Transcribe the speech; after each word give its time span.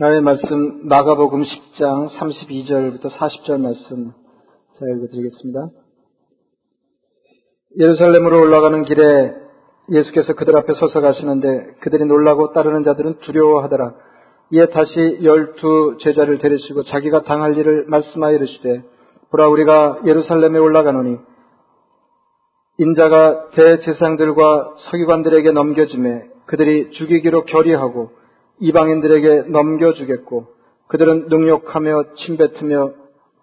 하나님의 0.00 0.22
말씀 0.22 0.88
마가복음 0.88 1.42
10장 1.42 2.08
32절부터 2.08 3.10
40절 3.10 3.60
말씀 3.60 4.12
제가 4.78 4.92
읽어드리겠습니다. 4.96 5.68
예루살렘으로 7.78 8.40
올라가는 8.40 8.82
길에 8.84 9.34
예수께서 9.92 10.32
그들 10.32 10.56
앞에 10.56 10.72
서서 10.72 11.02
가시는데 11.02 11.74
그들이 11.82 12.06
놀라고 12.06 12.54
따르는 12.54 12.82
자들은 12.82 13.18
두려워하더라. 13.26 13.94
이에 14.52 14.70
다시 14.70 15.18
열두 15.22 15.98
제자를 16.00 16.38
데리시고 16.38 16.84
자기가 16.84 17.24
당할 17.24 17.58
일을 17.58 17.84
말씀하여 17.88 18.36
이르시되 18.36 18.82
보라 19.30 19.48
우리가 19.50 20.00
예루살렘에 20.06 20.58
올라가노니 20.58 21.18
인자가 22.78 23.50
대제상들과 23.50 24.76
서기관들에게 24.90 25.52
넘겨짐에 25.52 26.22
그들이 26.46 26.90
죽이기로 26.92 27.44
결의하고 27.44 28.18
이방인들에게 28.60 29.50
넘겨주겠고 29.50 30.46
그들은 30.88 31.28
능욕하며 31.28 32.14
침뱉으며 32.16 32.92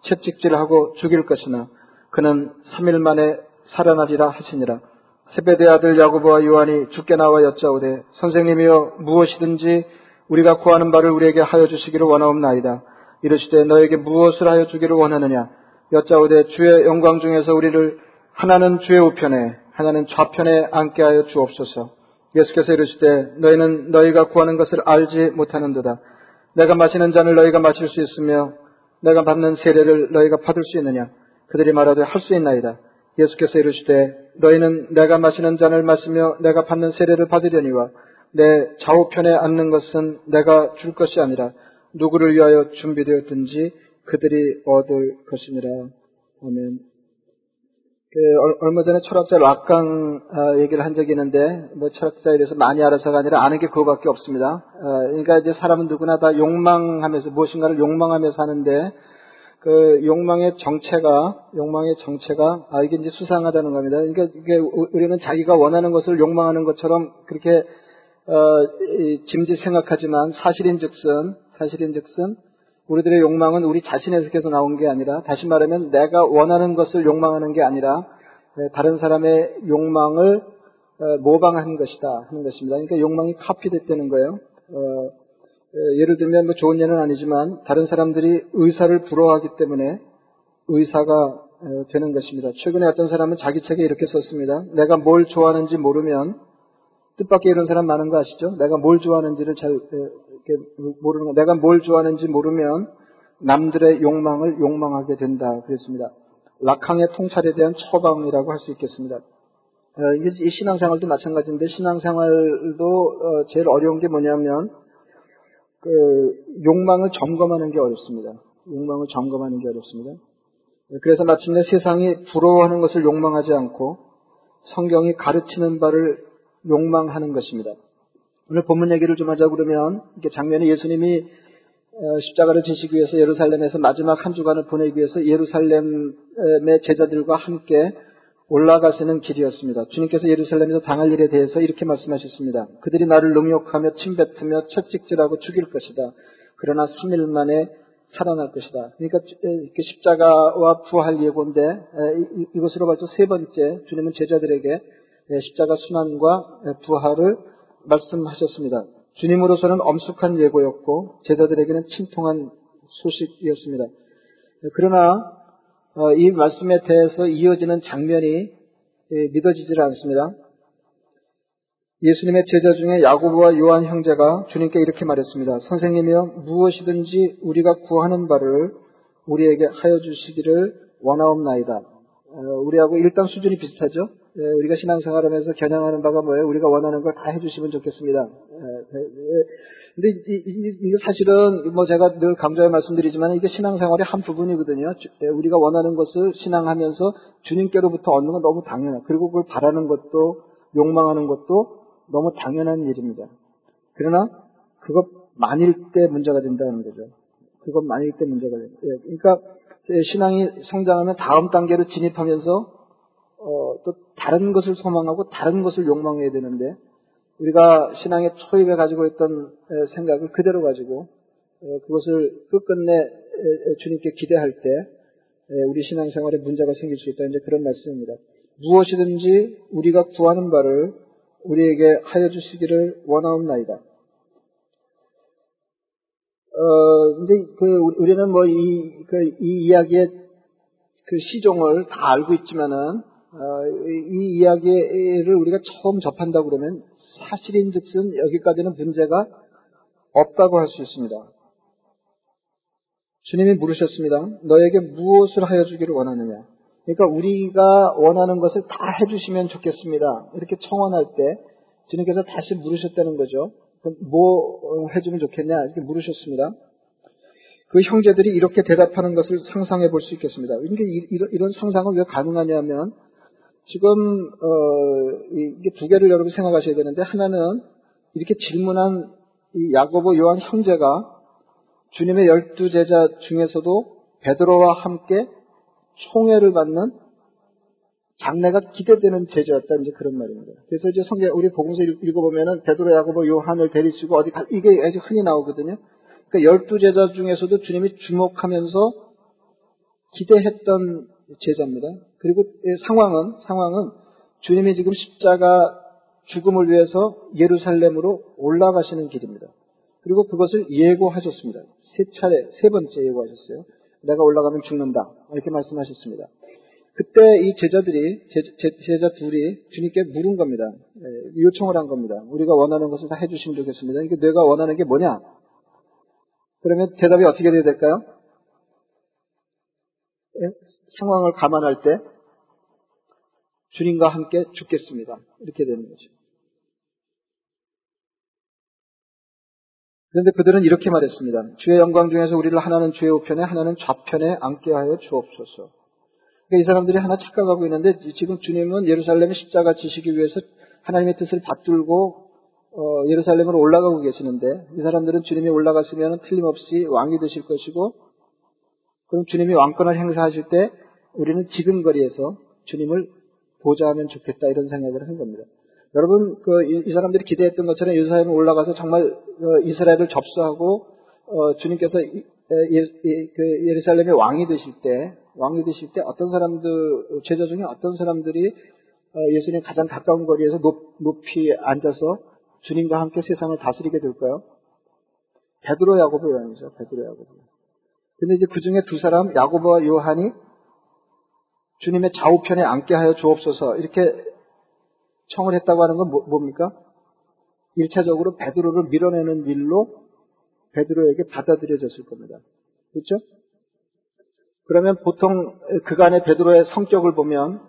채찍질하고 0.03 0.93
죽일 0.97 1.25
것이나 1.25 1.67
그는 2.11 2.51
3일 2.75 2.99
만에 2.99 3.37
살아나리라 3.67 4.29
하시니라. 4.29 4.79
세베대 5.35 5.67
아들 5.67 5.99
야고보와 5.99 6.45
요한이 6.45 6.89
죽게 6.91 7.15
나와 7.17 7.43
여짜오되 7.43 8.03
선생님이여 8.13 8.93
무엇이든지 8.99 9.85
우리가 10.29 10.57
구하는 10.57 10.91
바를 10.91 11.11
우리에게 11.11 11.41
하여 11.41 11.67
주시기를 11.67 12.05
원하옵나이다. 12.05 12.83
이르시되 13.23 13.65
너에게 13.65 13.97
무엇을 13.97 14.47
하여 14.47 14.67
주기를 14.67 14.95
원하느냐 14.95 15.49
여짜오되 15.91 16.47
주의 16.47 16.85
영광 16.85 17.19
중에서 17.19 17.53
우리를 17.53 17.99
하나는 18.33 18.79
주의 18.79 18.99
우편에 18.99 19.57
하나는 19.73 20.05
좌편에 20.07 20.69
앉게 20.71 21.01
하여 21.01 21.25
주옵소서. 21.25 21.96
예수께서 22.37 22.73
이르시되 22.73 23.33
너희는 23.39 23.91
너희가 23.91 24.29
구하는 24.29 24.57
것을 24.57 24.79
알지 24.85 25.31
못하는도다. 25.31 25.99
내가 26.55 26.75
마시는 26.75 27.11
잔을 27.11 27.35
너희가 27.35 27.59
마실 27.59 27.87
수 27.87 28.01
있으며 28.01 28.53
내가 29.01 29.23
받는 29.23 29.55
세례를 29.55 30.11
너희가 30.11 30.37
받을 30.37 30.63
수 30.63 30.77
있느냐? 30.77 31.09
그들이 31.47 31.71
말하되 31.71 32.01
할 32.01 32.21
수 32.21 32.35
있나이다. 32.35 32.79
예수께서 33.19 33.57
이르시되 33.57 34.15
너희는 34.39 34.93
내가 34.93 35.17
마시는 35.17 35.57
잔을 35.57 35.83
마시며 35.83 36.37
내가 36.41 36.65
받는 36.65 36.91
세례를 36.91 37.27
받으려니와 37.27 37.89
내 38.33 38.69
좌우편에 38.81 39.33
앉는 39.33 39.69
것은 39.71 40.19
내가 40.27 40.73
줄 40.79 40.93
것이 40.93 41.19
아니라 41.19 41.51
누구를 41.93 42.35
위하여 42.35 42.69
준비되었든지 42.71 43.73
그들이 44.05 44.61
얻을 44.65 45.17
것이니라. 45.29 45.69
아멘. 46.43 46.79
그 48.09 48.19
얼마 48.61 48.83
전에 48.83 48.99
철학자 49.03 49.37
락강 49.37 50.21
어, 50.31 50.59
얘기를 50.59 50.85
한 50.85 50.95
적이 50.95 51.11
있는데 51.11 51.67
뭐 51.75 51.89
철학자에 51.89 52.37
대해서 52.37 52.55
많이 52.55 52.81
알아서가 52.81 53.17
아니라 53.17 53.43
아는 53.43 53.59
게 53.59 53.67
그거밖에 53.67 54.07
없습니다. 54.07 54.63
어, 54.81 54.99
그러니까 55.09 55.39
이제 55.39 55.51
사람은 55.51 55.87
누구나 55.87 56.17
다 56.17 56.37
욕망하면서 56.37 57.31
무엇인가를 57.31 57.77
욕망하면서 57.77 58.41
하는데 58.41 58.93
그 59.59 59.99
욕망의 60.05 60.55
정체가 60.57 61.35
욕망의 61.57 61.95
정체가 61.97 62.67
아 62.71 62.83
이게 62.83 62.95
이제 62.95 63.09
수상하다는 63.09 63.73
겁니다. 63.73 63.97
그러니까 63.97 64.23
이게 64.35 64.55
우리는 64.93 65.17
자기가 65.19 65.55
원하는 65.57 65.91
것을 65.91 66.17
욕망하는 66.17 66.63
것처럼 66.63 67.11
그렇게 67.25 67.49
어, 67.59 68.67
짐짓 69.25 69.61
생각하지만 69.65 70.31
사실인즉슨 70.31 71.35
사실인즉슨 71.59 72.37
우리들의 72.87 73.19
욕망은 73.19 73.63
우리 73.63 73.81
자신에서 73.81 74.49
나온 74.49 74.77
게 74.77 74.87
아니라 74.87 75.21
다시 75.23 75.45
말하면 75.45 75.91
내가 75.91 76.25
원하는 76.25 76.73
것을 76.73 77.05
욕망하는 77.05 77.53
게 77.53 77.61
아니라 77.61 78.05
네, 78.57 78.69
다른 78.73 78.97
사람의 78.97 79.57
욕망을 79.67 80.41
어, 80.99 81.17
모방하는 81.19 81.77
것이다 81.77 82.07
하는 82.29 82.43
것입니다. 82.43 82.77
그러니까 82.77 82.97
욕망이 82.99 83.33
카피됐다는 83.35 84.09
거예요. 84.09 84.39
어, 84.71 85.09
예를 85.99 86.17
들면 86.17 86.45
뭐 86.45 86.55
좋은 86.55 86.79
예는 86.79 86.97
아니지만 86.97 87.63
다른 87.65 87.85
사람들이 87.85 88.45
의사를 88.53 89.03
부러워하기 89.03 89.49
때문에 89.59 89.99
의사가 90.69 91.43
되는 91.91 92.13
것입니다. 92.13 92.49
최근에 92.63 92.85
어떤 92.85 93.09
사람은 93.09 93.37
자기 93.39 93.61
책에 93.61 93.83
이렇게 93.83 94.05
썼습니다. 94.07 94.63
내가 94.75 94.97
뭘 94.97 95.25
좋아하는지 95.25 95.77
모르면 95.77 96.35
뜻밖의 97.17 97.51
이런 97.51 97.65
사람 97.65 97.85
많은 97.87 98.09
거 98.09 98.19
아시죠? 98.19 98.55
내가 98.57 98.77
뭘 98.77 98.99
좋아하는지를 98.99 99.55
잘 99.55 99.79
모르는 101.01 101.25
거. 101.27 101.33
내가 101.33 101.55
뭘 101.55 101.81
좋아하는지 101.81 102.27
모르면 102.27 102.87
남들의 103.41 104.01
욕망을 104.01 104.59
욕망하게 104.59 105.15
된다. 105.17 105.61
그랬습니다. 105.65 106.11
락항의 106.61 107.07
통찰에 107.15 107.53
대한 107.53 107.73
처방이라고 107.75 108.51
할 108.51 108.57
수 108.59 108.71
있겠습니다. 108.71 109.17
어, 109.17 110.01
이 110.15 110.49
신앙생활도 110.51 111.07
마찬가지인데 111.07 111.65
신앙생활도 111.67 112.85
어, 112.85 113.45
제일 113.49 113.67
어려운 113.67 113.99
게 113.99 114.07
뭐냐면 114.07 114.69
그 115.81 115.89
욕망을 116.63 117.09
점검하는 117.11 117.71
게 117.71 117.79
어렵습니다. 117.79 118.33
욕망을 118.67 119.07
점검하는 119.11 119.59
게 119.59 119.67
어렵습니다. 119.69 120.11
그래서 121.01 121.23
마침내 121.23 121.63
세상이 121.63 122.25
부러워하는 122.31 122.79
것을 122.79 123.03
욕망하지 123.03 123.53
않고 123.53 123.97
성경이 124.75 125.13
가르치는 125.13 125.79
바를 125.79 126.25
욕망하는 126.67 127.33
것입니다. 127.33 127.71
오늘 128.49 128.63
본문 128.63 128.91
얘기를 128.91 129.15
좀 129.15 129.29
하자 129.29 129.49
그러면 129.49 130.01
이렇게 130.13 130.29
장면에 130.29 130.67
예수님이 130.67 131.25
어, 131.99 132.19
십자가를 132.19 132.63
지시기 132.63 132.95
위해서 132.95 133.17
예루살렘에서 133.17 133.79
마지막 133.79 134.23
한 134.23 134.33
주간을 134.33 134.65
보내기 134.67 134.97
위해서 134.97 135.25
예루살렘의 135.25 136.81
제자들과 136.83 137.35
함께 137.35 137.93
올라가시는 138.49 139.21
길이었습니다. 139.21 139.85
주님께서 139.89 140.29
예루살렘에서 140.29 140.79
당할 140.79 141.11
일에 141.11 141.27
대해서 141.27 141.59
이렇게 141.59 141.85
말씀하셨습니다. 141.85 142.67
그들이 142.81 143.05
나를 143.05 143.33
능욕하며 143.33 143.95
침뱉으며 143.95 144.67
채찍질하고 144.67 145.39
죽일 145.39 145.69
것이다. 145.69 146.13
그러나 146.57 146.85
3일 146.85 147.27
만에 147.27 147.67
살아날 148.09 148.51
것이다. 148.51 148.91
그러니까 148.97 149.19
십자가와 149.81 150.83
부활 150.83 151.21
예고인데 151.21 151.59
이것으로 152.55 152.85
봐서 152.85 153.05
세 153.17 153.25
번째 153.25 153.81
주님은 153.89 154.13
제자들에게 154.13 154.81
십자가 155.29 155.75
순환과 155.75 156.79
부활을 156.85 157.37
말씀하셨습니다. 157.85 158.85
주님으로서는 159.15 159.81
엄숙한 159.81 160.39
예고였고 160.39 161.21
제자들에게는 161.25 161.85
침통한 161.87 162.49
소식이었습니다. 163.03 163.85
그러나 164.75 165.37
어, 165.95 166.13
이 166.13 166.29
말씀에 166.29 166.79
대해서 166.85 167.27
이어지는 167.27 167.81
장면이 167.81 168.51
예, 169.09 169.27
믿어지질 169.33 169.81
않습니다. 169.81 170.31
예수님의 172.03 172.43
제자 172.45 172.73
중에 172.73 173.01
야고보와 173.01 173.57
요한 173.57 173.83
형제가 173.85 174.45
주님께 174.49 174.79
이렇게 174.79 175.05
말했습니다. 175.05 175.59
선생님이여 175.67 176.25
무엇이든지 176.45 177.39
우리가 177.41 177.73
구하는 177.87 178.27
바를 178.27 178.73
우리에게 179.25 179.65
하여 179.65 179.99
주시기를 179.99 180.75
원하옵나이다. 181.01 181.73
어, 181.73 182.39
우리하고 182.65 182.97
일단 182.97 183.25
수준이 183.25 183.57
비슷하죠. 183.57 184.09
예, 184.39 184.51
우리가 184.59 184.75
신앙생활하면서 184.75 185.53
겨냥하는 185.53 186.01
바가 186.01 186.21
뭐예요? 186.21 186.47
우리가 186.47 186.67
원하는 186.67 187.01
걸 187.01 187.13
다 187.15 187.31
해주시면 187.31 187.71
좋겠습니다. 187.71 188.19
예, 188.21 188.99
근데 189.95 190.09
이게 190.29 190.95
사실은 191.03 191.73
뭐 191.73 191.85
제가 191.85 192.19
늘 192.19 192.35
강조해 192.35 192.69
말씀드리지만 192.69 193.33
이게 193.33 193.47
신앙생활의 193.47 194.05
한 194.05 194.21
부분이거든요. 194.21 194.93
예, 195.23 195.27
우리가 195.27 195.57
원하는 195.57 195.95
것을 195.95 196.33
신앙하면서 196.35 197.13
주님께로부터 197.43 198.11
얻는 198.11 198.31
건 198.31 198.41
너무 198.43 198.61
당연한 198.63 199.01
그리고 199.05 199.31
그걸 199.31 199.45
바라는 199.49 199.87
것도 199.87 200.41
욕망하는 200.75 201.25
것도 201.25 201.79
너무 202.11 202.31
당연한 202.37 202.85
일입니다. 202.85 203.23
그러나 203.95 204.29
그것 204.81 205.07
만일 205.35 205.73
때 205.93 206.07
문제가 206.11 206.41
된다는 206.41 206.83
거죠. 206.83 207.09
그것 207.61 207.83
만일 207.83 208.11
때 208.19 208.25
문제가 208.25 208.55
된다. 208.55 208.75
예, 208.83 209.17
그러니까 209.17 209.39
신앙이 210.11 210.47
성장하면 210.69 211.15
다음 211.17 211.49
단계로 211.49 211.85
진입하면서 211.85 212.73
어, 213.39 213.75
또 213.83 213.93
다른 214.17 214.51
것을 214.51 214.75
소망하고 214.75 215.29
다른 215.29 215.63
것을 215.63 215.85
욕망해야 215.85 216.31
되는데 216.31 216.75
우리가 217.39 217.93
신앙의 218.01 218.31
초입에 218.49 218.75
가지고 218.75 219.05
있던 219.07 219.51
생각을 219.95 220.31
그대로 220.31 220.61
가지고 220.61 221.07
어, 221.61 221.79
그것을 221.85 222.47
끝끝내 222.49 223.09
주님께 223.79 224.11
기대할 224.17 224.53
때 224.53 224.69
우리 225.69 225.83
신앙생활에 225.83 226.39
문제가 226.39 226.73
생길 226.73 226.97
수 226.97 227.09
있다. 227.09 227.23
이제 227.25 227.39
그런 227.45 227.63
말씀입니다. 227.63 228.13
무엇이든지 228.59 229.67
우리가 229.71 230.05
구하는 230.17 230.49
바를 230.49 230.93
우리에게 231.43 232.01
하여 232.03 232.29
주시기를 232.29 233.03
원하옵나이다. 233.05 233.79
어, 236.57 237.15
근데 237.15 237.33
그, 237.55 237.65
우리는 237.99 238.31
뭐 238.31 238.45
이, 238.45 239.05
그, 239.07 239.23
이 239.39 239.67
이야기의 239.67 240.07
그 240.07 241.17
시종을 241.19 241.85
다 241.85 242.13
알고 242.13 242.33
있지만은, 242.33 242.75
어, 242.77 243.03
이 243.33 244.37
이야기를 244.37 245.35
우리가 245.35 245.59
처음 245.81 245.99
접한다 245.99 246.43
그러면 246.43 246.83
사실인 247.29 247.71
즉슨 247.71 248.15
여기까지는 248.15 248.73
문제가 248.75 249.27
없다고 250.13 250.59
할 250.59 250.67
수 250.67 250.81
있습니다. 250.81 251.15
주님이 253.23 253.55
물으셨습니다. 253.55 254.39
너에게 254.43 254.79
무엇을 254.79 255.43
하여 255.43 255.65
주기를 255.65 255.93
원하느냐? 255.93 256.45
그러니까 256.85 257.05
우리가 257.07 257.95
원하는 257.97 258.39
것을 258.39 258.61
다 258.61 258.77
해주시면 259.01 259.49
좋겠습니다. 259.49 260.31
이렇게 260.35 260.55
청원할 260.61 261.07
때 261.17 261.23
주님께서 261.89 262.23
다시 262.23 262.55
물으셨다는 262.55 263.17
거죠. 263.17 263.51
뭐 264.09 264.87
해주면 264.95 265.19
좋겠냐 265.19 265.65
이렇게 265.65 265.81
물으셨습니다. 265.81 266.53
그 267.69 267.81
형제들이 267.81 268.29
이렇게 268.29 268.63
대답하는 268.63 269.13
것을 269.13 269.39
상상해 269.51 269.89
볼 269.89 270.01
수 270.01 270.13
있겠습니다. 270.13 270.55
그러니까 270.57 270.83
이런 271.31 271.49
상상은 271.59 271.97
왜 271.97 272.03
가능하냐면 272.03 272.93
지금 273.67 274.29
어, 274.29 275.11
이게 275.31 275.69
두 275.77 275.87
개를 275.87 276.09
여러분 276.09 276.29
생각하셔야 276.29 276.75
되는데 276.75 277.01
하나는 277.01 277.61
이렇게 278.13 278.33
질문한 278.35 279.11
이 279.55 279.73
야고보 279.73 280.17
요한 280.17 280.39
형제가 280.39 281.15
주님의 281.91 282.27
열두 282.27 282.69
제자 282.69 283.07
중에서도 283.27 283.97
베드로와 284.21 284.73
함께 284.73 285.27
총회를 286.11 286.53
받는 286.53 286.91
장래가 288.19 288.71
기대되는 288.71 289.27
제자였다 289.27 289.75
이제 289.81 289.91
그런 289.95 290.17
말입니다. 290.17 290.53
그래서 290.67 290.89
이제 290.89 291.01
성경 291.07 291.37
우리 291.37 291.51
복음서 291.51 291.83
읽어보면은 291.83 292.63
베드로, 292.63 292.91
야고보, 292.91 293.27
요한을 293.27 293.69
데리시고 293.71 294.15
어디 294.15 294.31
가, 294.31 294.45
이게 294.49 294.69
아주 294.83 294.99
흔히 294.99 295.21
나오거든요. 295.23 295.77
그러니까 296.29 296.51
열두 296.51 296.79
제자 296.79 297.11
중에서도 297.13 297.59
주님이 297.59 297.95
주목하면서 297.95 298.93
기대했던 300.13 301.07
제자입니다. 301.39 301.87
그리고 302.19 302.43
상황은 302.87 303.33
상황은 303.45 303.91
주님이 304.41 304.75
지금 304.75 304.93
십자가 304.93 305.79
죽음을 306.25 306.69
위해서 306.69 307.29
예루살렘으로 307.35 308.23
올라가시는 308.37 309.09
길입니다. 309.09 309.47
그리고 310.01 310.23
그것을 310.27 310.67
예고하셨습니다. 310.69 311.59
세 311.59 312.03
차례, 312.19 312.49
세 312.61 312.69
번째 312.69 313.05
예고하셨어요. 313.05 313.65
내가 314.03 314.23
올라가면 314.23 314.61
죽는다. 314.63 315.11
이렇게 315.33 315.49
말씀하셨습니다. 315.49 316.27
그때 316.93 317.21
이 317.43 317.53
제자들이, 317.55 318.21
제, 318.29 318.97
자 318.99 319.09
둘이 319.19 319.69
주님께 319.69 320.03
물은 320.03 320.35
겁니다. 320.35 320.63
예, 320.97 321.41
요청을 321.41 321.77
한 321.77 321.87
겁니다. 321.87 322.15
우리가 322.27 322.55
원하는 322.55 322.89
것을 322.89 323.07
다 323.07 323.15
해주시면 323.15 323.55
좋겠습니다. 323.55 324.01
이게 324.01 324.15
내가 324.15 324.43
원하는 324.43 324.75
게 324.75 324.83
뭐냐? 324.83 325.19
그러면 326.61 326.95
대답이 326.97 327.23
어떻게 327.23 327.51
돼야 327.51 327.61
될까요? 327.61 328.01
예, 330.41 330.51
상황을 330.99 331.33
감안할 331.33 331.81
때 331.81 331.99
주님과 333.71 334.09
함께 334.09 334.45
죽겠습니다. 334.53 335.17
이렇게 335.41 335.65
되는 335.65 335.87
거죠. 335.87 336.17
그런데 340.11 340.31
그들은 340.31 340.63
이렇게 340.63 340.89
말했습니다. 340.89 341.57
주의 341.57 341.77
영광 341.77 342.09
중에서 342.09 342.37
우리를 342.37 342.57
하나는 342.57 342.93
주의 342.93 343.11
우편에 343.11 343.43
하나는 343.43 343.75
좌편에 343.79 344.37
앉게 344.39 344.71
하여 344.71 344.97
주옵소서. 344.97 345.69
그러니까 346.47 346.61
이 346.61 346.63
사람들이 346.63 346.97
하나 346.97 347.17
착각하고 347.17 347.65
있는데 347.65 347.97
지금 348.15 348.39
주님은 348.39 348.87
예루살렘의 348.87 349.35
십자가 349.35 349.73
지시기 349.73 350.15
위해서 350.15 350.39
하나님의 350.83 351.17
뜻을 351.17 351.41
받들고 351.41 352.27
어, 352.71 353.03
예루살렘으로 353.07 353.59
올라가고 353.59 354.01
계시는데 354.01 354.67
이 354.77 354.81
사람들은 354.81 355.23
주님이 355.23 355.49
올라갔으면 355.49 356.19
틀림없이 356.21 356.85
왕이 356.85 357.19
되실 357.19 357.43
것이고 357.43 357.93
그럼 359.07 359.25
주님이 359.27 359.53
왕권을 359.53 359.97
행사하실 359.97 360.45
때 360.49 360.71
우리는 361.13 361.47
지금 361.49 361.81
거리에서 361.83 362.37
주님을 362.65 363.09
보좌하면 363.61 364.07
좋겠다 364.09 364.47
이런 364.47 364.67
생각을 364.67 365.07
한 365.07 365.17
겁니다. 365.17 365.43
여러분 365.95 366.35
그 366.41 366.63
이 366.63 366.93
사람들이 366.93 367.23
기대했던 367.23 367.65
것처럼 367.65 367.95
예루살렘에 367.95 368.31
올라가서 368.31 368.73
정말 368.75 369.03
어, 369.03 369.59
이스라엘을 369.63 370.07
접수하고 370.09 370.85
어, 371.27 371.55
주님께서 371.55 372.01
이, 372.01 372.23
예, 372.49 373.27
그 373.35 373.67
예루살렘의 373.67 374.13
왕이 374.13 374.47
되실 374.47 374.73
때 374.81 375.17
왕이 375.35 375.63
되실 375.65 375.89
때 375.93 376.01
어떤 376.01 376.29
사람들 376.29 377.21
제자 377.25 377.45
중에 377.45 377.63
어떤 377.63 377.95
사람들이 377.95 378.47
어, 378.49 379.19
예수님 379.33 379.61
가장 379.61 379.87
가까운 379.87 380.25
거리에서 380.25 380.59
높, 380.59 380.95
높이 380.99 381.53
앉아서 381.53 382.19
주님과 382.61 382.99
함께 382.99 383.21
세상을 383.21 383.57
다스리게 383.57 383.99
될까요? 383.99 384.43
베드로 385.61 385.99
야고보 385.99 386.31
요한이죠. 386.31 386.71
베드로 386.77 387.05
야고보. 387.05 387.56
근데 388.19 388.35
이제 388.35 388.45
그 388.51 388.61
중에 388.61 388.81
두 388.87 388.97
사람 388.99 389.33
야고보와 389.35 389.85
요한이 389.85 390.31
주님의 391.79 392.11
좌우편에 392.17 392.61
앉게 392.63 392.95
하여 392.95 393.13
주옵소서 393.13 393.77
이렇게 393.77 394.01
청을 395.35 395.53
했다고 395.55 395.83
하는 395.83 395.97
건 395.97 396.09
뭐, 396.09 396.23
뭡니까? 396.27 396.71
1차적으로 397.77 398.37
베드로를 398.37 398.89
밀어내는 398.89 399.45
일로 399.45 400.07
베드로에게 400.73 401.23
받아들여졌을 401.31 402.05
겁니다. 402.05 402.39
그렇죠? 402.91 403.23
그러면 404.65 404.97
보통 405.03 405.59
그간의 405.85 406.23
베드로의 406.23 406.65
성격을 406.73 407.13
보면 407.13 407.61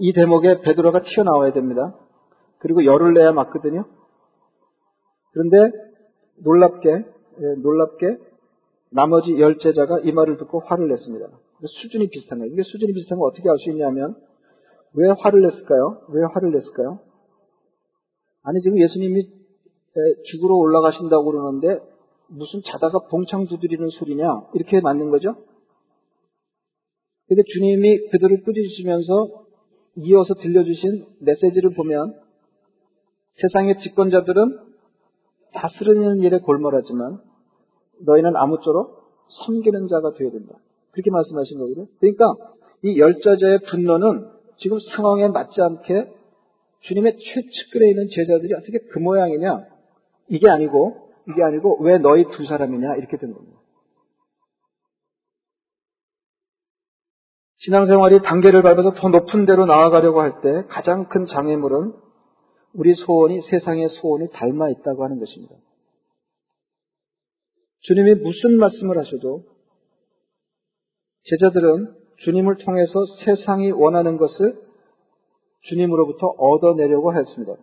이 0.00 0.12
대목에 0.12 0.60
베드로가 0.60 1.02
튀어나와야 1.02 1.52
됩니다. 1.52 1.98
그리고 2.58 2.84
열을 2.84 3.14
내야 3.14 3.32
맞거든요. 3.32 3.84
그런데 5.32 5.56
놀랍게 6.44 6.90
예, 6.90 7.54
놀랍게 7.62 8.18
나머지 8.90 9.38
열 9.38 9.58
제자가 9.58 10.00
이 10.00 10.12
말을 10.12 10.38
듣고 10.38 10.60
화를 10.60 10.88
냈습니다. 10.88 11.26
수준이 11.82 12.08
비슷한 12.08 12.38
거예요. 12.38 12.52
이게 12.52 12.62
수준이 12.62 12.92
비슷한 12.92 13.18
거 13.18 13.26
어떻게 13.26 13.48
알 13.48 13.56
수 13.58 13.70
있냐면 13.70 14.16
왜 14.94 15.08
화를 15.18 15.42
냈을까요? 15.42 16.02
왜 16.08 16.24
화를 16.32 16.52
냈을까요? 16.52 17.00
아니 18.42 18.60
지금 18.60 18.78
예수님이 18.78 19.28
죽으러 20.30 20.54
올라가신다고 20.54 21.24
그러는데 21.24 21.80
무슨 22.28 22.60
자다가 22.64 23.06
봉창 23.10 23.46
두드리는 23.46 23.88
소리냐 23.88 24.48
이렇게 24.54 24.80
맞는 24.80 25.10
거죠. 25.10 25.34
근데 27.26 27.42
주님이 27.46 28.08
그들을 28.08 28.42
꾸짖으시면서 28.42 29.44
이어서 29.96 30.34
들려주신 30.34 31.06
메시지를 31.20 31.74
보면 31.74 32.14
세상의 33.34 33.80
집권자들은 33.80 34.58
다스리는 35.54 36.22
일에 36.22 36.38
골몰하지만 36.38 37.20
너희는 38.06 38.36
아무쪼록 38.36 38.98
섬기는 39.46 39.88
자가 39.88 40.12
되어야 40.14 40.30
된다. 40.30 40.54
그렇게 40.92 41.10
말씀하신 41.10 41.58
거거든요. 41.58 41.86
그러니까 42.00 42.34
이 42.82 42.98
열자자의 42.98 43.60
분노는 43.70 44.28
지금 44.58 44.78
상황에 44.96 45.28
맞지 45.28 45.60
않게 45.60 46.12
주님의 46.80 47.16
최측근에 47.18 47.90
있는 47.90 48.08
제자들이 48.10 48.54
어떻게 48.54 48.78
그 48.90 48.98
모양이냐? 48.98 49.64
이게 50.28 50.48
아니고, 50.48 51.10
이게 51.28 51.42
아니고, 51.42 51.78
왜 51.82 51.98
너희 51.98 52.24
두 52.24 52.44
사람이냐? 52.44 52.96
이렇게 52.96 53.16
된 53.16 53.32
겁니다. 53.32 53.58
신앙생활이 57.58 58.22
단계를 58.22 58.62
밟아서 58.62 58.92
더 58.94 59.08
높은 59.08 59.44
데로 59.44 59.66
나아가려고 59.66 60.20
할 60.20 60.40
때 60.40 60.64
가장 60.68 61.08
큰 61.08 61.26
장애물은 61.26 61.92
우리 62.74 62.94
소원이 62.94 63.40
세상의 63.42 63.88
소원이 63.88 64.30
닮아 64.30 64.70
있다고 64.70 65.02
하는 65.02 65.18
것입니다. 65.18 65.56
주님이 67.88 68.16
무슨 68.16 68.58
말씀을 68.58 68.98
하셔도 68.98 69.44
제자들은 71.24 71.94
주님을 72.24 72.58
통해서 72.58 72.92
세상이 73.24 73.70
원하는 73.70 74.18
것을 74.18 74.60
주님으로부터 75.62 76.26
얻어내려고 76.26 77.14
했습니다. 77.14 77.54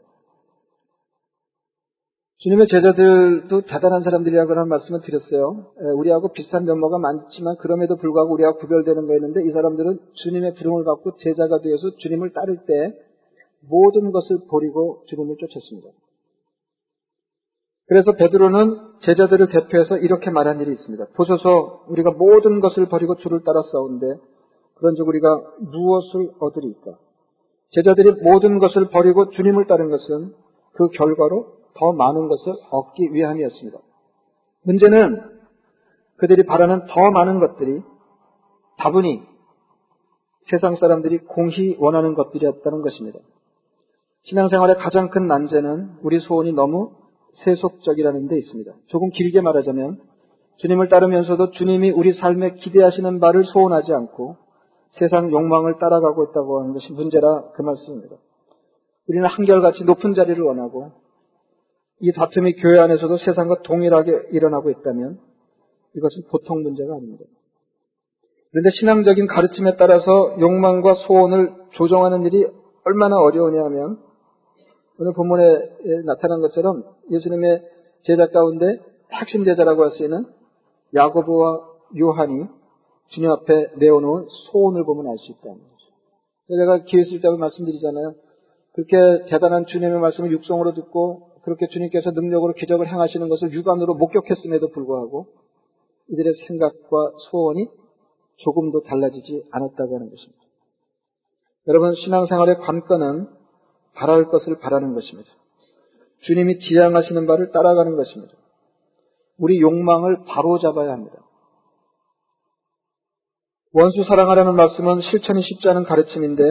주님의 2.40 2.68
제자들도 2.68 3.62
대단한 3.62 4.04
사람들이라고 4.04 4.52
하는 4.52 4.68
말씀을 4.68 5.02
드렸어요. 5.02 5.74
우리하고 5.96 6.32
비슷한 6.32 6.66
면모가 6.66 6.98
많지만 7.00 7.58
그럼에도 7.58 7.96
불구하고 7.96 8.34
우리하고 8.34 8.58
구별되는 8.60 9.08
거였는데 9.08 9.48
이 9.48 9.52
사람들은 9.52 10.00
주님의 10.14 10.56
부름을 10.56 10.84
받고 10.86 11.18
제자가 11.18 11.60
되어서 11.62 11.96
주님을 11.98 12.34
따를 12.34 12.66
때 12.66 13.00
모든 13.70 14.12
것을 14.12 14.40
버리고 14.50 15.04
주님을 15.08 15.38
쫓았습니다. 15.40 15.90
그래서 17.88 18.14
베드로는 18.14 19.00
제자들을 19.02 19.50
대표해서 19.50 19.98
이렇게 19.98 20.32
말한 20.32 20.60
일이 20.60 20.72
있습니다. 20.72 21.06
보소서 21.16 21.86
우리가 21.88 22.12
모든 22.12 22.60
것을 22.60 22.88
버리고 22.88 23.16
주를 23.16 23.44
따라 23.44 23.62
싸운데 23.72 24.20
그런즉 24.76 25.08
우리가 25.08 25.42
무엇을 25.60 26.32
얻으리까? 26.40 26.98
제자들이 27.70 28.24
모든 28.24 28.60
것을 28.60 28.90
버리고 28.90 29.30
주님을 29.32 29.68
따른 29.68 29.90
것은 29.90 30.34
그 30.74 30.90
결과로 30.90 31.56
더 31.76 31.94
많은 31.94 32.28
것을 32.28 32.54
얻기 32.72 33.14
위함이었습니다. 33.14 33.78
문제는 34.64 35.22
그들이 36.18 36.46
바라는 36.46 36.88
더 36.88 37.12
많은 37.12 37.40
것들이 37.40 37.82
다분히 38.78 39.24
세상 40.50 40.76
사람들이 40.76 41.20
공히 41.20 41.76
원하는 41.80 42.14
것들이었다는 42.14 42.82
것입니다. 42.82 43.20
신앙생활의 44.24 44.78
가장 44.78 45.10
큰 45.10 45.28
난제는 45.28 45.98
우리 46.02 46.20
소원이 46.20 46.54
너무 46.54 46.92
세속적이라는 47.44 48.28
데 48.28 48.38
있습니다. 48.38 48.72
조금 48.88 49.10
길게 49.10 49.42
말하자면 49.42 50.00
주님을 50.58 50.88
따르면서도 50.88 51.52
주님이 51.52 51.92
우리 51.92 52.14
삶에 52.14 52.56
기대하시는 52.56 53.20
바를 53.20 53.44
소원하지 53.46 53.94
않고 53.94 54.38
세상 54.92 55.32
욕망을 55.32 55.78
따라가고 55.78 56.26
있다고 56.26 56.62
하는 56.62 56.74
것이 56.74 56.92
문제라 56.94 57.52
그 57.56 57.62
말씀입니다. 57.62 58.16
우리는 59.08 59.28
한결같이 59.28 59.84
높은 59.84 60.14
자리를 60.14 60.42
원하고 60.42 60.92
이 62.00 62.12
다툼이 62.14 62.56
교회 62.56 62.80
안에서도 62.80 63.18
세상과 63.18 63.62
동일하게 63.64 64.30
일어나고 64.32 64.70
있다면 64.70 65.20
이것은 65.96 66.24
보통 66.30 66.64
문제가 66.64 66.94
아닙니다. 66.94 67.24
그런데 68.52 68.70
신앙적인 68.80 69.28
가르침에 69.28 69.76
따라서 69.76 70.38
욕망과 70.40 70.96
소원을 71.08 71.54
조정하는 71.72 72.24
일이 72.24 72.46
얼마나 72.86 73.18
어려우냐 73.18 73.64
하면 73.66 74.00
오늘 74.98 75.14
본문에 75.14 76.04
나타난 76.06 76.40
것처럼 76.42 76.84
예수님의 77.12 77.62
제자 78.04 78.28
가운데 78.28 78.80
핵심 79.12 79.44
제자라고 79.44 79.84
할 79.84 79.90
수 79.92 80.04
있는 80.04 80.26
야고보와 80.94 81.76
요한이 82.00 82.46
주님 83.10 83.30
앞에 83.30 83.74
내어놓은 83.78 84.28
소원을 84.52 84.86
보면 84.86 85.08
알 85.12 85.18
수 85.18 85.32
있다는 85.32 85.58
거죠. 85.58 85.86
제가 86.48 86.84
기회 86.86 87.02
있을 87.02 87.20
때 87.20 87.30
말씀드리잖아요. 87.30 88.16
그렇게 88.74 89.30
대단한 89.30 89.66
주님의 89.66 90.00
말씀을 90.00 90.32
육성으로 90.32 90.74
듣고 90.74 91.32
그렇게 91.44 91.68
주님께서 91.68 92.12
능력으로 92.12 92.54
기적을 92.54 92.88
행하시는 92.88 93.28
것을 93.30 93.52
육안으로 93.52 93.96
목격했음에도 93.96 94.70
불구하고 94.70 95.28
이들의 96.10 96.34
생각과 96.48 97.12
소원이 97.30 97.68
조금도 98.38 98.84
달라지지 98.84 99.46
않았다고 99.52 99.96
하는 99.96 100.10
것입니다. 100.10 100.42
여러분, 101.68 101.96
신앙생활의 101.96 102.58
관건은 102.60 103.28
바랄 103.96 104.28
것을 104.28 104.60
바라는 104.60 104.94
것입니다. 104.94 105.30
주님이 106.22 106.60
지향하시는 106.60 107.28
바를 107.28 107.52
따라가는 107.52 107.96
것입니다. 107.96 108.34
우리 109.38 109.60
욕망을 109.60 110.24
바로잡아야 110.26 110.92
합니다. 110.92 111.18
원수 113.74 114.04
사랑하라는 114.06 114.56
말씀은 114.56 115.02
실천이 115.02 115.42
쉽지 115.42 115.68
않은 115.70 115.84
가르침인데 115.84 116.44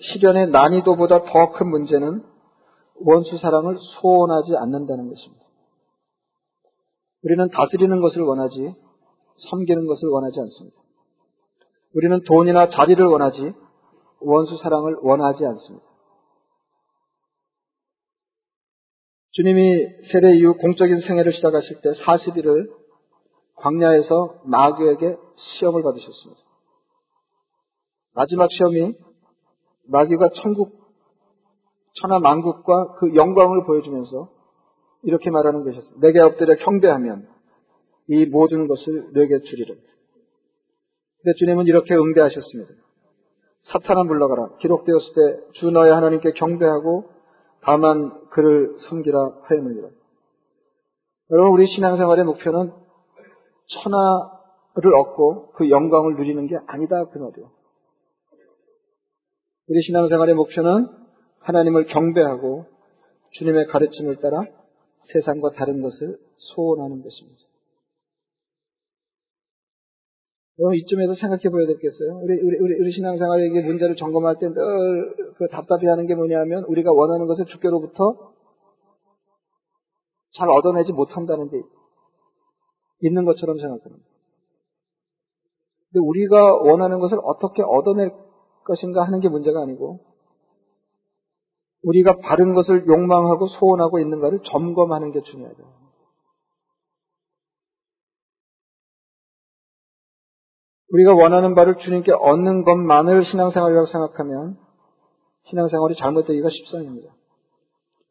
실현의 0.00 0.50
난이도보다 0.50 1.22
더 1.22 1.52
큰 1.52 1.68
문제는 1.68 2.22
원수 3.00 3.38
사랑을 3.38 3.76
소원하지 4.00 4.56
않는다는 4.56 5.08
것입니다. 5.08 5.44
우리는 7.24 7.48
다스리는 7.48 8.00
것을 8.00 8.22
원하지 8.22 8.74
섬기는 9.50 9.86
것을 9.86 10.08
원하지 10.08 10.40
않습니다. 10.40 10.76
우리는 11.94 12.22
돈이나 12.24 12.68
자리를 12.70 13.04
원하지 13.04 13.54
원수 14.20 14.56
사랑을 14.58 14.96
원하지 15.00 15.44
않습니다. 15.46 15.86
주님이 19.38 19.86
세례 20.10 20.34
이후 20.34 20.56
공적인 20.56 21.00
생애를 21.00 21.32
시작하실 21.32 21.76
때 21.80 21.90
40일을 21.92 22.70
광야에서 23.54 24.42
마귀에게 24.44 25.16
시험을 25.36 25.84
받으셨습니다. 25.84 26.40
마지막 28.16 28.50
시험이 28.50 28.96
마귀가 29.86 30.30
천국, 30.42 30.72
천하 32.00 32.18
만국과 32.18 32.94
그 32.94 33.14
영광을 33.14 33.64
보여주면서 33.64 34.28
이렇게 35.04 35.30
말하는 35.30 35.62
것이었습니다. 35.62 36.04
내게 36.04 36.18
엎드려 36.18 36.56
경배하면 36.56 37.28
이 38.08 38.26
모든 38.26 38.66
것을 38.66 39.12
내게 39.12 39.38
주리라. 39.42 39.72
근데 41.22 41.36
주님은 41.38 41.66
이렇게 41.66 41.94
응대하셨습니다. 41.94 42.72
사탄아 43.70 44.02
물러가라. 44.02 44.56
기록되었을 44.56 45.12
때 45.14 45.60
주 45.60 45.70
너의 45.70 45.92
하나님께 45.92 46.32
경배하고 46.32 47.17
다만 47.62 48.28
그를 48.30 48.76
섬기라 48.88 49.18
하였느니라. 49.42 49.88
여러분 51.30 51.52
우리 51.52 51.66
신앙생활의 51.66 52.24
목표는 52.24 52.72
천하를 53.82 54.94
얻고 54.94 55.52
그 55.52 55.68
영광을 55.68 56.16
누리는 56.16 56.46
게 56.46 56.56
아니다 56.66 57.04
그 57.06 57.18
말이에요. 57.18 57.50
우리 59.68 59.82
신앙생활의 59.82 60.34
목표는 60.34 60.88
하나님을 61.40 61.86
경배하고 61.86 62.64
주님의 63.32 63.66
가르침을 63.66 64.16
따라 64.16 64.44
세상과 65.12 65.50
다른 65.56 65.82
것을 65.82 66.18
소원하는 66.36 67.02
것입니다. 67.02 67.47
여러분 70.58 70.76
이쯤에서 70.76 71.14
생각해 71.14 71.50
봐야 71.50 71.66
되겠어요. 71.66 72.18
우리 72.22 72.40
우리 72.40 72.58
우리, 72.58 72.80
우리 72.80 72.92
신앙생활의 72.92 73.50
문제를 73.50 73.96
점검할 73.96 74.38
때 74.38 74.46
늘 74.46 75.28
그 75.38 75.46
답답해 75.48 75.86
하는 75.86 76.06
게 76.06 76.16
뭐냐면 76.16 76.64
우리가 76.64 76.92
원하는 76.92 77.26
것을 77.26 77.46
주께로부터 77.46 78.32
잘 80.36 80.50
얻어내지 80.50 80.92
못한다는 80.92 81.48
게 81.48 81.62
있는 83.02 83.24
것처럼 83.24 83.56
생각합니다. 83.58 84.04
근데 85.90 86.04
우리가 86.04 86.56
원하는 86.56 86.98
것을 86.98 87.18
어떻게 87.22 87.62
얻어낼 87.62 88.10
것인가 88.64 89.04
하는 89.04 89.20
게 89.20 89.28
문제가 89.28 89.62
아니고 89.62 90.00
우리가 91.84 92.18
바른 92.18 92.54
것을 92.54 92.88
욕망하고 92.88 93.46
소원하고 93.46 94.00
있는가를 94.00 94.40
점검하는 94.50 95.12
게 95.12 95.22
중요하다. 95.22 95.62
우리가 100.90 101.14
원하는 101.14 101.54
바를 101.54 101.76
주님께 101.76 102.12
얻는 102.12 102.64
것만을 102.64 103.24
신앙생활이라고 103.24 103.86
생각하면 103.86 104.56
신앙생활이 105.50 105.94
잘못되기가 105.96 106.48
십상입니다. 106.50 107.14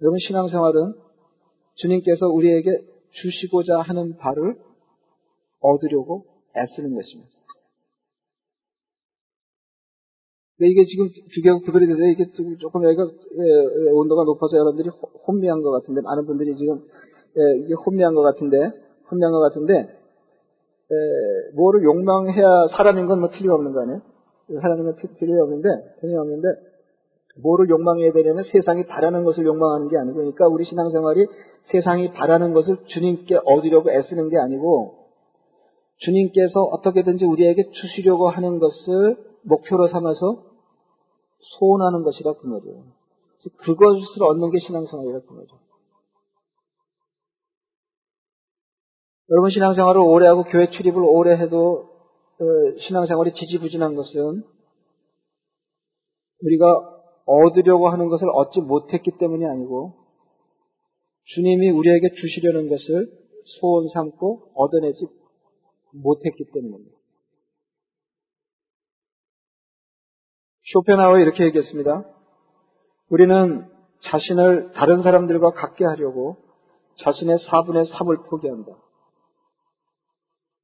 여러분 0.02 0.20
신앙생활은 0.28 0.94
주님께서 1.76 2.28
우리에게 2.28 2.70
주시고자 3.12 3.82
하는 3.82 4.18
바를 4.18 4.56
얻으려고 5.60 6.26
애쓰는 6.56 6.94
것입니다. 6.94 7.32
이게 10.60 10.86
지금 10.86 11.08
두 11.08 11.42
개가 11.44 11.60
구별이 11.60 11.86
돼서 11.86 12.00
이게 12.02 12.26
조금 12.60 12.84
여기가 12.84 13.04
예, 13.04 13.92
온도가 13.92 14.24
높아서 14.24 14.58
여러분들이 14.58 14.90
혼미한 15.28 15.62
것 15.62 15.70
같은데 15.72 16.02
많은 16.02 16.26
분들이 16.26 16.56
지금 16.56 16.82
예, 17.38 17.64
이게 17.64 17.76
혼미한 17.86 18.16
것 18.16 18.24
같은데 18.24 18.58
혼미한 19.12 19.32
것 19.32 19.40
같은데 19.40 19.88
에, 20.90 21.56
뭐를 21.56 21.84
욕망해야 21.84 22.68
사람인 22.76 23.06
건 23.08 23.20
뭐 23.20 23.30
틀림없는 23.30 23.74
거 23.74 23.82
아니에요? 23.82 24.02
사람인 24.62 24.86
건 24.86 24.96
틀림없는데 25.20 25.70
틀림없는데 26.02 26.48
뭐를 27.42 27.70
욕망해야 27.70 28.14
되냐면 28.14 28.44
세상이 28.46 28.86
바라는 28.86 29.24
것을 29.24 29.46
욕망하는 29.46 29.90
게 29.90 29.98
아니고 29.98 30.16
그러니까 30.16 30.48
우리 30.48 30.66
신앙생활이 30.66 31.28
세상이 31.72 32.14
바라는 32.14 32.54
것을 32.54 32.78
주님께 32.86 33.40
얻으려고 33.46 33.92
애쓰는 33.92 34.30
게 34.30 34.38
아니고 34.38 35.08
주님께서 35.98 36.62
어떻게든지 36.62 37.26
우리에게 37.26 37.70
주시려고 37.72 38.30
하는 38.30 38.60
것을 38.60 39.18
목표로 39.44 39.88
삼아서 39.90 40.44
소원하는 41.60 42.04
것이라 42.04 42.34
그 42.34 42.48
말이에요. 42.48 42.84
그것을 43.64 44.24
얻는 44.24 44.52
게 44.52 44.60
신앙생활이라 44.60 45.20
그 45.28 45.34
말이에요. 45.34 45.67
여러분 49.30 49.50
신앙생활을 49.52 50.00
오래 50.02 50.26
하고 50.28 50.44
교회 50.44 50.70
출입을 50.70 51.02
오래 51.04 51.38
해도 51.38 51.90
어, 52.40 52.46
신앙생활이 52.88 53.34
지지부진한 53.34 53.96
것은 53.96 54.44
우리가 56.44 56.66
얻으려고 57.26 57.90
하는 57.90 58.08
것을 58.08 58.30
얻지 58.30 58.62
못했기 58.62 59.12
때문이 59.20 59.46
아니고 59.46 59.96
주님이 61.26 61.72
우리에게 61.72 62.10
주시려는 62.12 62.70
것을 62.70 63.12
소원 63.60 63.90
삼고 63.90 64.52
얻어내지 64.56 65.08
못했기 65.92 66.46
때문입니다. 66.54 66.96
쇼펜하우어 70.74 71.20
이렇게 71.20 71.46
얘기했습니다. 71.46 72.06
우리는 73.10 73.70
자신을 74.04 74.72
다른 74.74 75.02
사람들과 75.02 75.52
같게 75.52 75.86
하려고 75.86 76.38
자신의 77.04 77.38
4분의 77.38 77.92
3을 77.92 78.30
포기한다. 78.30 78.87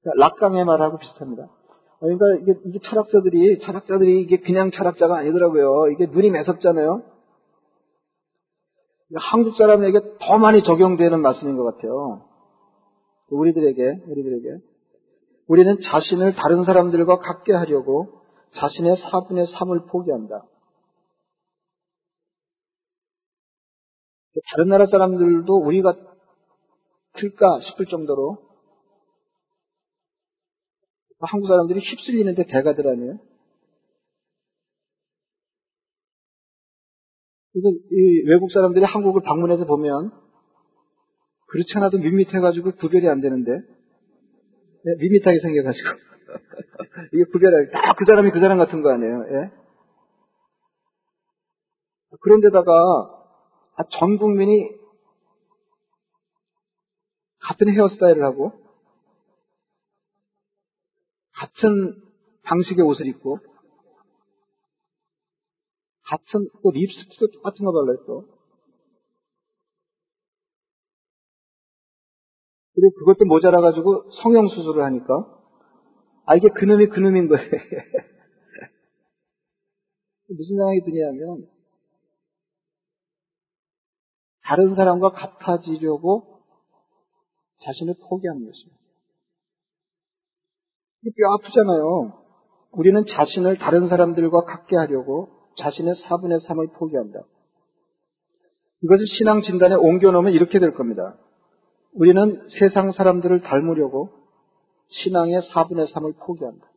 락강의 0.03 0.65
말하고 0.65 0.97
비슷합니다. 0.97 1.49
그러니까 1.99 2.25
이게, 2.41 2.59
이게, 2.65 2.79
철학자들이, 2.83 3.59
철학자들이 3.59 4.21
이게 4.21 4.37
그냥 4.37 4.71
철학자가 4.71 5.17
아니더라고요. 5.17 5.91
이게 5.93 6.05
눈이 6.07 6.31
매섭잖아요. 6.31 7.01
한국 9.15 9.55
사람에게 9.55 9.99
더 10.19 10.37
많이 10.37 10.63
적용되는 10.63 11.21
말씀인 11.21 11.55
것 11.55 11.63
같아요. 11.63 12.25
우리들에게, 13.29 14.03
우리들에게. 14.07 14.57
우리는 15.47 15.77
자신을 15.91 16.35
다른 16.35 16.65
사람들과 16.65 17.19
같게 17.19 17.53
하려고 17.53 18.21
자신의 18.55 18.97
4분의 18.97 19.47
3을 19.53 19.89
포기한다. 19.89 20.43
다른 24.51 24.69
나라 24.69 24.85
사람들도 24.87 25.53
우리가 25.53 25.93
클까 27.13 27.59
싶을 27.61 27.85
정도로 27.85 28.37
한국 31.27 31.47
사람들이 31.47 31.79
휩쓸리는데 31.79 32.45
대가들 32.47 32.87
아니에요? 32.87 33.19
그래서 37.53 37.69
이 37.69 38.23
외국 38.27 38.51
사람들이 38.51 38.83
한국을 38.83 39.21
방문해서 39.21 39.65
보면 39.65 40.11
그렇지 41.47 41.71
않아도 41.75 41.99
밋밋해가지고 41.99 42.73
구별이 42.77 43.07
안 43.07 43.21
되는데 43.21 43.51
네, 43.51 44.95
밋밋하게 44.99 45.39
생겨가지고 45.39 45.87
이게 47.13 47.23
구별하기 47.31 47.71
다그 47.71 48.05
사람이 48.05 48.31
그 48.31 48.39
사람 48.39 48.57
같은 48.57 48.81
거 48.81 48.91
아니에요? 48.91 49.23
예? 49.29 49.51
그런데다가 52.21 52.71
아, 53.75 53.83
전 53.99 54.17
국민이 54.17 54.69
같은 57.39 57.69
헤어스타일을 57.69 58.23
하고 58.23 58.62
같은 61.33 62.01
방식의 62.43 62.85
옷을 62.85 63.07
입고 63.07 63.39
같은 66.05 66.49
또 66.61 66.71
립스틱도 66.71 67.31
똑같은 67.31 67.65
거 67.65 67.71
발라요 67.71 68.05
또. 68.05 68.27
그리고 72.75 72.93
그것도 72.99 73.25
모자라 73.25 73.61
가지고 73.61 74.09
성형 74.21 74.49
수술을 74.49 74.83
하니까 74.83 75.41
아 76.25 76.35
이게 76.35 76.49
그놈이 76.49 76.87
그놈인 76.87 77.27
거예요. 77.27 77.49
무슨 80.27 80.57
생각이 80.57 80.81
드냐면 80.85 81.47
다른 84.43 84.75
사람과 84.75 85.11
같아지려고 85.11 86.41
자신을 87.63 87.95
포기하는 88.09 88.45
것입니다. 88.45 88.82
뼈 91.11 91.33
아프잖아요. 91.33 92.13
우리는 92.71 93.03
자신을 93.05 93.57
다른 93.57 93.87
사람들과 93.87 94.43
같게 94.43 94.75
하려고 94.75 95.29
자신의 95.57 95.95
4분의 95.95 96.47
3을 96.47 96.73
포기한다. 96.73 97.19
이것을 98.81 99.05
신앙 99.07 99.41
진단에 99.41 99.75
옮겨놓으면 99.75 100.33
이렇게 100.33 100.59
될 100.59 100.73
겁니다. 100.73 101.15
우리는 101.93 102.47
세상 102.59 102.91
사람들을 102.91 103.41
닮으려고 103.41 104.09
신앙의 104.89 105.41
4분의 105.53 105.91
3을 105.93 106.17
포기한다. 106.19 106.67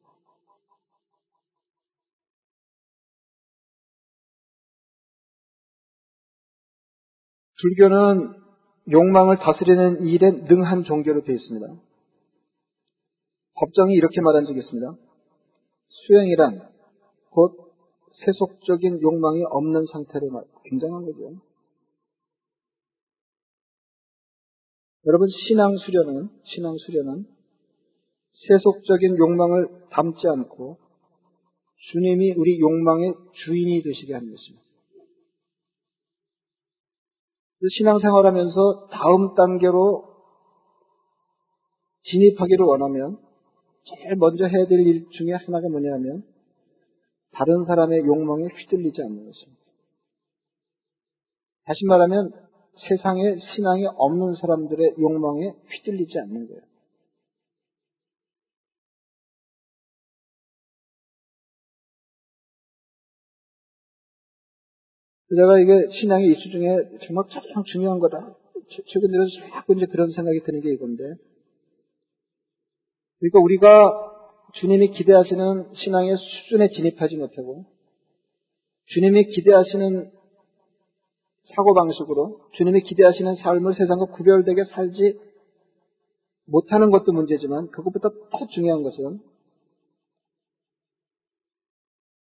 불교는 7.60 8.34
욕망을 8.92 9.38
다스리는 9.38 10.04
일에 10.04 10.30
능한 10.30 10.84
종교로 10.84 11.24
되어 11.24 11.34
있습니다. 11.34 11.85
법정이 13.58 13.94
이렇게 13.94 14.20
말한 14.20 14.44
적이 14.44 14.60
있습니다. 14.60 14.94
수행이란 15.88 16.68
곧 17.30 17.66
세속적인 18.24 19.02
욕망이 19.02 19.44
없는 19.44 19.84
상태로 19.92 20.30
말, 20.30 20.44
굉장한 20.64 21.04
거죠. 21.04 21.40
여러분 25.06 25.28
신앙 25.28 25.76
수련은 25.76 26.28
신앙 26.44 26.76
수련은 26.76 27.26
세속적인 28.48 29.16
욕망을 29.18 29.86
담지 29.90 30.26
않고 30.26 30.78
주님이 31.92 32.32
우리 32.32 32.58
욕망의 32.58 33.14
주인이 33.32 33.82
되시게 33.82 34.14
하는 34.14 34.30
것입니다. 34.30 34.66
신앙생활하면서 37.78 38.88
다음 38.92 39.34
단계로 39.34 40.16
진입하기를 42.02 42.64
원하면 42.64 43.25
제일 43.88 44.16
먼저 44.16 44.46
해야 44.46 44.66
될 44.66 44.80
일 44.80 45.08
중에 45.10 45.32
하나가 45.32 45.68
뭐냐면 45.68 46.24
다른 47.32 47.64
사람의 47.64 48.00
욕망에 48.00 48.44
휘둘리지 48.46 49.00
않는 49.02 49.26
것입니다. 49.26 49.62
다시 51.64 51.84
말하면 51.84 52.32
세상에 52.88 53.36
신앙이 53.38 53.86
없는 53.86 54.34
사람들의 54.34 54.94
욕망에 54.98 55.52
휘둘리지 55.70 56.18
않는 56.18 56.46
거예요. 56.48 56.62
내가 65.30 65.58
이게 65.58 65.88
신앙의 66.00 66.30
이수 66.32 66.50
중에 66.50 66.98
정말 67.06 67.24
가장 67.28 67.64
중요한 67.64 67.98
거다. 67.98 68.36
최근 68.86 69.10
들어서 69.10 69.30
자꾸 69.52 69.74
이제 69.74 69.86
그런 69.86 70.10
생각이 70.10 70.40
드는 70.44 70.60
게 70.60 70.72
이건데. 70.72 71.02
그러니까 73.18 73.38
우리가 73.40 74.06
주님이 74.54 74.88
기대하시는 74.88 75.74
신앙의 75.74 76.16
수준에 76.16 76.68
진입하지 76.68 77.16
못하고, 77.16 77.66
주님이 78.86 79.26
기대하시는 79.26 80.10
사고방식으로, 81.54 82.40
주님이 82.52 82.82
기대하시는 82.82 83.36
삶을 83.36 83.74
세상과 83.74 84.06
구별되게 84.06 84.64
살지 84.64 85.18
못하는 86.46 86.90
것도 86.90 87.12
문제지만, 87.12 87.70
그것보다 87.70 88.08
더 88.10 88.46
중요한 88.54 88.82
것은, 88.82 89.20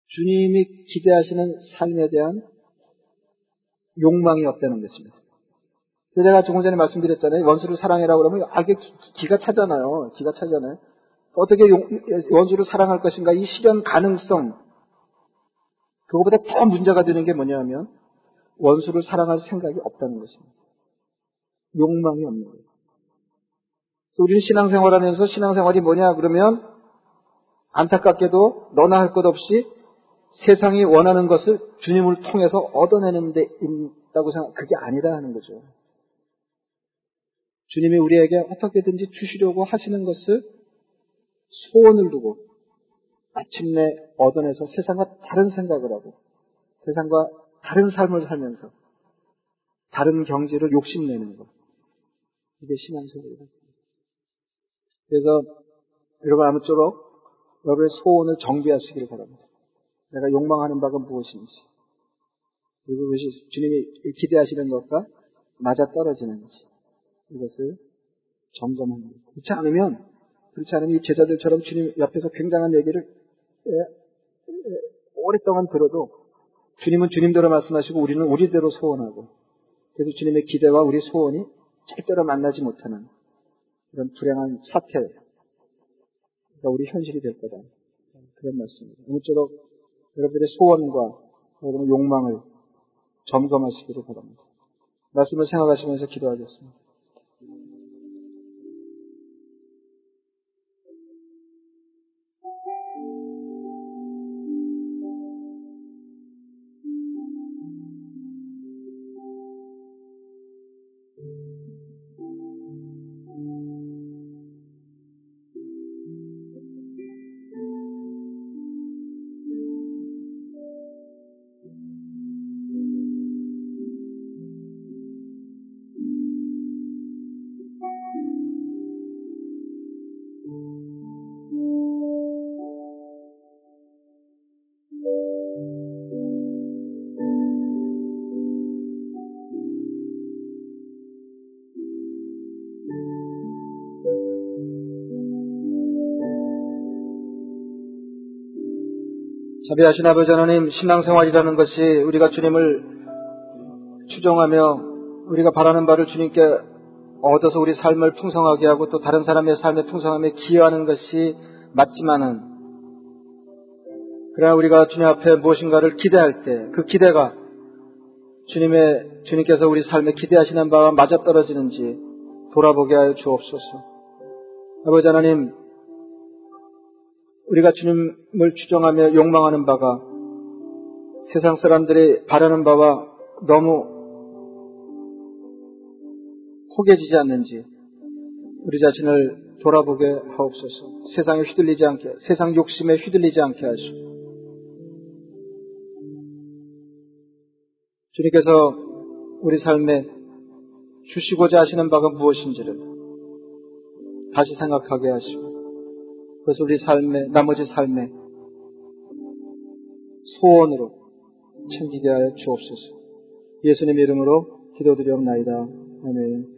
주님이 0.08 0.84
기대하시는 0.86 1.60
삶에 1.78 2.08
대한 2.10 2.42
욕망이 4.00 4.44
없다는 4.46 4.80
것입니다. 4.80 5.15
제가 6.22 6.42
조금 6.42 6.62
전에 6.62 6.76
말씀드렸잖아요. 6.76 7.44
원수를 7.44 7.76
사랑해라고 7.76 8.22
그러면, 8.22 8.48
아, 8.50 8.62
이게 8.62 8.74
기가 9.16 9.38
차잖아요. 9.38 10.12
기가 10.16 10.32
차잖아요. 10.32 10.78
어떻게 11.34 11.64
원수를 12.30 12.64
사랑할 12.64 13.00
것인가? 13.00 13.32
이 13.32 13.44
실현 13.44 13.82
가능성. 13.82 14.58
그거보다 16.06 16.38
더 16.38 16.64
문제가 16.64 17.02
되는 17.04 17.24
게 17.24 17.34
뭐냐면, 17.34 17.88
원수를 18.58 19.02
사랑할 19.02 19.40
생각이 19.40 19.78
없다는 19.84 20.18
것입니다. 20.18 20.52
욕망이 21.76 22.24
없는 22.24 22.44
거예요. 22.44 22.64
우리는 24.18 24.40
신앙생활 24.40 24.94
하면서 24.94 25.26
신앙생활이 25.26 25.80
뭐냐? 25.82 26.14
그러면, 26.14 26.62
안타깝게도 27.72 28.70
너나 28.74 29.00
할 29.00 29.12
것 29.12 29.26
없이 29.26 29.66
세상이 30.46 30.84
원하는 30.84 31.26
것을 31.26 31.58
주님을 31.80 32.22
통해서 32.32 32.58
얻어내는 32.58 33.34
데 33.34 33.42
있다고 33.42 34.30
생각, 34.30 34.54
그게 34.54 34.74
아니다 34.80 35.12
하는 35.14 35.34
거죠. 35.34 35.60
주님이 37.68 37.98
우리에게 37.98 38.38
어떻게든지 38.38 39.10
주시려고 39.12 39.64
하시는 39.64 40.04
것을 40.04 40.42
소원을 41.72 42.10
두고 42.10 42.38
마침내 43.34 43.96
얻어내서 44.16 44.66
세상과 44.76 45.18
다른 45.26 45.50
생각을 45.50 45.92
하고 45.92 46.14
세상과 46.84 47.30
다른 47.62 47.90
삶을 47.90 48.26
살면서 48.26 48.70
다른 49.90 50.24
경지를 50.24 50.70
욕심내는 50.72 51.36
것. 51.36 51.46
이게 52.62 52.74
신앙생활이다. 52.76 53.44
그래서 55.08 55.42
여러분 56.24 56.46
아무쪼록 56.46 57.06
여러분의 57.64 57.88
소원을 58.02 58.36
정비하시기를 58.40 59.08
바랍니다. 59.08 59.42
내가 60.12 60.30
욕망하는 60.30 60.80
바가 60.80 60.98
무엇인지 60.98 61.54
그리고 62.84 63.02
그것이 63.02 63.48
주님이 63.50 64.12
기대하시는 64.16 64.68
것과 64.68 65.06
맞아 65.58 65.86
떨어지는지 65.92 66.66
이것을 67.30 67.76
점검하는 68.58 69.08
것. 69.08 69.32
그렇지 69.32 69.52
않으면 69.52 70.04
그렇지 70.52 70.74
않으면 70.74 70.96
이 70.96 71.00
제자들처럼 71.02 71.60
주님 71.62 71.92
옆에서 71.98 72.30
굉장한 72.30 72.74
얘기를 72.74 73.06
예, 73.66 73.72
예, 73.72 74.80
오랫동안 75.16 75.66
들어도 75.68 76.10
주님은 76.84 77.08
주님대로 77.10 77.48
말씀하시고 77.48 78.00
우리는 78.00 78.22
우리대로 78.24 78.70
소원하고 78.70 79.28
그래서 79.94 80.10
주님의 80.16 80.44
기대와 80.44 80.82
우리 80.82 81.00
소원이 81.00 81.44
절대로 81.94 82.24
만나지 82.24 82.60
못하는 82.62 83.06
그런 83.90 84.10
불행한 84.18 84.60
사태가 84.72 85.08
우리 86.64 86.86
현실이 86.86 87.20
될 87.20 87.38
거다. 87.40 87.56
그런 88.36 88.58
말씀입니다. 88.58 89.02
아무쪼록 89.08 89.52
여러분들의 90.16 90.48
소원과 90.58 91.18
여러분의 91.62 91.88
욕망을 91.88 92.40
점검하시기를 93.26 94.04
바랍니다. 94.06 94.42
말씀을 95.12 95.46
생각하시면서 95.46 96.06
기도하겠습니다. 96.06 96.85
자비하신 149.68 150.06
아버지 150.06 150.30
하나님, 150.30 150.70
신앙생활이라는 150.70 151.56
것이 151.56 151.80
우리가 151.80 152.30
주님을 152.30 152.84
추종하며 154.10 154.80
우리가 155.28 155.50
바라는 155.50 155.86
바를 155.86 156.06
주님께 156.06 156.40
얻어서 157.22 157.58
우리 157.58 157.74
삶을 157.74 158.12
풍성하게 158.12 158.66
하고 158.66 158.88
또 158.90 159.00
다른 159.00 159.24
사람의 159.24 159.56
삶에 159.56 159.86
풍성함에 159.86 160.30
기여하는 160.30 160.84
것이 160.84 161.34
맞지만은 161.72 162.42
그러나 164.36 164.54
우리가 164.54 164.86
주님 164.88 165.08
앞에 165.08 165.36
무엇인가를 165.36 165.96
기대할 165.96 166.42
때 166.42 166.70
그 166.72 166.84
기대가 166.84 167.32
주님의 168.48 169.22
주님께서 169.24 169.66
우리 169.66 169.82
삶에 169.82 170.12
기대하시는 170.12 170.70
바와 170.70 170.92
맞아떨어지는지 170.92 171.98
돌아보게 172.54 172.94
하여 172.94 173.14
주옵소서. 173.14 173.84
아버지 174.86 175.06
하나님, 175.08 175.50
우리가 177.48 177.72
주님을 177.72 178.54
추종하며 178.56 179.14
욕망하는 179.14 179.64
바가 179.64 180.02
세상 181.32 181.56
사람들이 181.56 182.26
바라는 182.26 182.64
바와 182.64 183.06
너무 183.46 183.96
호겨지지 186.76 187.16
않는지 187.16 187.64
우리 188.64 188.78
자신을 188.80 189.46
돌아보게 189.62 190.06
하옵소서. 190.06 191.08
세상에 191.16 191.42
휘둘리지 191.42 191.84
않게, 191.84 192.14
세상 192.26 192.54
욕심에 192.54 192.96
휘둘리지 192.96 193.40
않게 193.40 193.66
하시고 193.66 194.06
주님께서 198.12 198.74
우리 199.42 199.58
삶에 199.58 200.06
주시고자 201.12 201.60
하시는 201.60 201.90
바가 201.90 202.10
무엇인지를 202.10 202.78
다시 204.34 204.54
생각하게 204.58 205.10
하시고 205.10 205.45
그래서 206.46 206.62
우리 206.62 206.78
삶의 206.78 207.30
나머지 207.30 207.64
삶의 207.64 208.08
소원으로 210.38 210.92
챙기게 211.76 212.08
하여 212.08 212.34
주옵소서. 212.36 212.96
예수님 213.64 213.98
이름으로 213.98 214.60
기도드리옵나이다. 214.78 215.68
아멘. 216.04 216.55